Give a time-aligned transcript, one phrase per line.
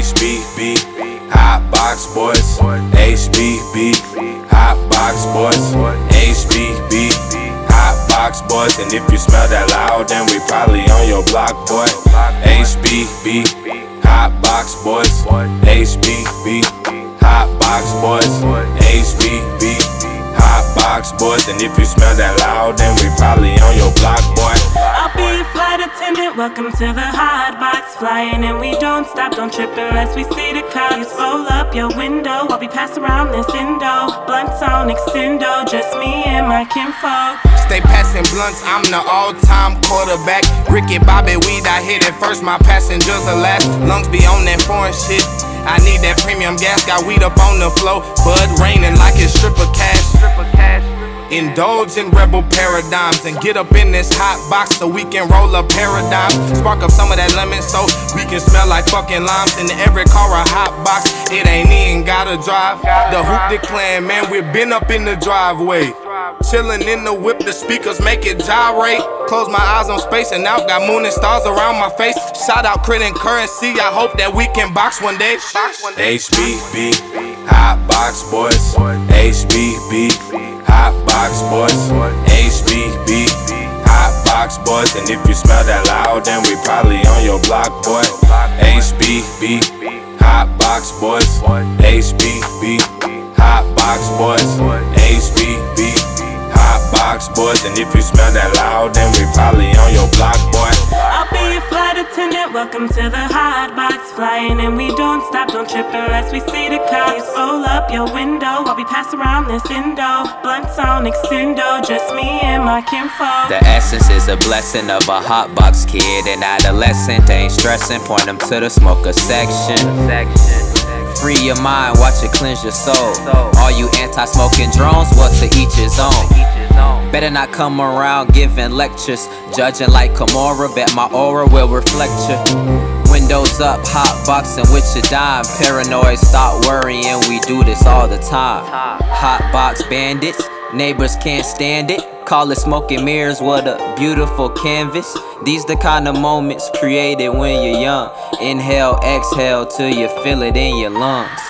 [0.00, 2.56] HBB, Hot Box Boys.
[2.96, 3.92] HBB,
[4.48, 5.60] Hot Box Boys.
[6.08, 7.12] HBB,
[7.68, 8.78] Hot Box Boys.
[8.80, 11.84] And if you smell that loud, then we probably on your block, boy.
[12.48, 13.44] HBB,
[14.00, 15.12] Hot Box Boys.
[15.68, 16.64] HBB,
[17.20, 18.24] Hot Box Boys.
[18.80, 19.76] HBB,
[20.40, 21.46] Hot Box Boys.
[21.52, 24.59] And if you smell that loud, then we probably on your block, boy.
[26.40, 28.00] Welcome to the hot box.
[28.00, 29.36] Flying and we don't stop.
[29.36, 31.12] Don't trip unless we see the clouds.
[31.20, 34.08] Roll up your window while we pass around this indo.
[34.24, 35.68] Blunts on extendo.
[35.68, 37.44] Just me and my kinfolk.
[37.68, 40.48] Stay passing blunts, I'm the all-time quarterback.
[40.72, 43.68] Ricky Bobby weed, I hit it first, my passengers are last.
[43.84, 45.20] Lungs be on that foreign shit.
[45.68, 48.00] I need that premium gas, got weed up on the floor.
[48.24, 50.59] Bud raining like it's stripper cash.
[51.30, 55.54] Indulge in rebel paradigms and get up in this hot box so we can roll
[55.54, 56.30] a paradigm.
[56.56, 57.86] Spark up some of that lemon so
[58.18, 59.54] we can smell like fucking limes.
[59.62, 62.82] In every car a hot box, it ain't even gotta drive.
[63.14, 65.94] The hoop clan, man, we been up in the driveway.
[66.50, 69.02] Chillin' in the whip, the speakers make it gyrate.
[69.28, 72.18] Close my eyes on space and out, got moon and stars around my face.
[72.44, 75.36] Shout out crit and currency, I hope that we can box one day.
[75.38, 76.98] HBB,
[77.46, 78.74] Hot Box Boys.
[79.14, 80.10] HBB,
[80.70, 81.74] Hot Box Boys.
[82.30, 83.26] HBB,
[83.90, 84.94] Hot Box Boys.
[84.94, 88.06] And if you smell that loud, then we probably on your block, boy.
[88.62, 89.58] HBB,
[90.22, 91.26] Hot Box Boys.
[91.82, 92.78] HBB,
[93.36, 94.46] Hot Box Boys.
[94.94, 95.80] HBB,
[96.54, 97.64] Hot Box Boys.
[97.66, 100.70] And if you smell that loud, then we probably on your block, boy.
[100.94, 102.54] I'll be your flight attendant.
[102.54, 103.39] Welcome to the box.
[104.20, 105.48] Flying and we don't stop.
[105.48, 107.24] Don't trip unless we see the clouds.
[107.34, 110.28] Roll up your window while we pass around this indo.
[110.42, 111.80] Blunts on extendo.
[111.88, 113.48] Just me and my kinfolk.
[113.48, 116.26] The essence is a blessing of a hot box kid.
[116.26, 118.00] An adolescent ain't stressing.
[118.00, 119.88] Point them to the smoker section.
[121.16, 123.16] Free your mind, watch it cleanse your soul.
[123.56, 126.28] All you anti smoking drones, well, to each his own.
[127.10, 129.26] Better not come around giving lectures.
[129.56, 132.89] Judging like Kimura, bet my aura will reflect you.
[133.30, 135.44] Windows up, hot boxing with your dime.
[135.62, 138.64] Paranoid, stop worrying, we do this all the time.
[138.66, 140.42] Hot box bandits,
[140.74, 142.00] neighbors can't stand it.
[142.26, 145.16] Call it smoking mirrors, what a beautiful canvas.
[145.44, 148.10] These the kind of moments created when you're young.
[148.40, 151.40] Inhale, exhale till you feel it in your lungs.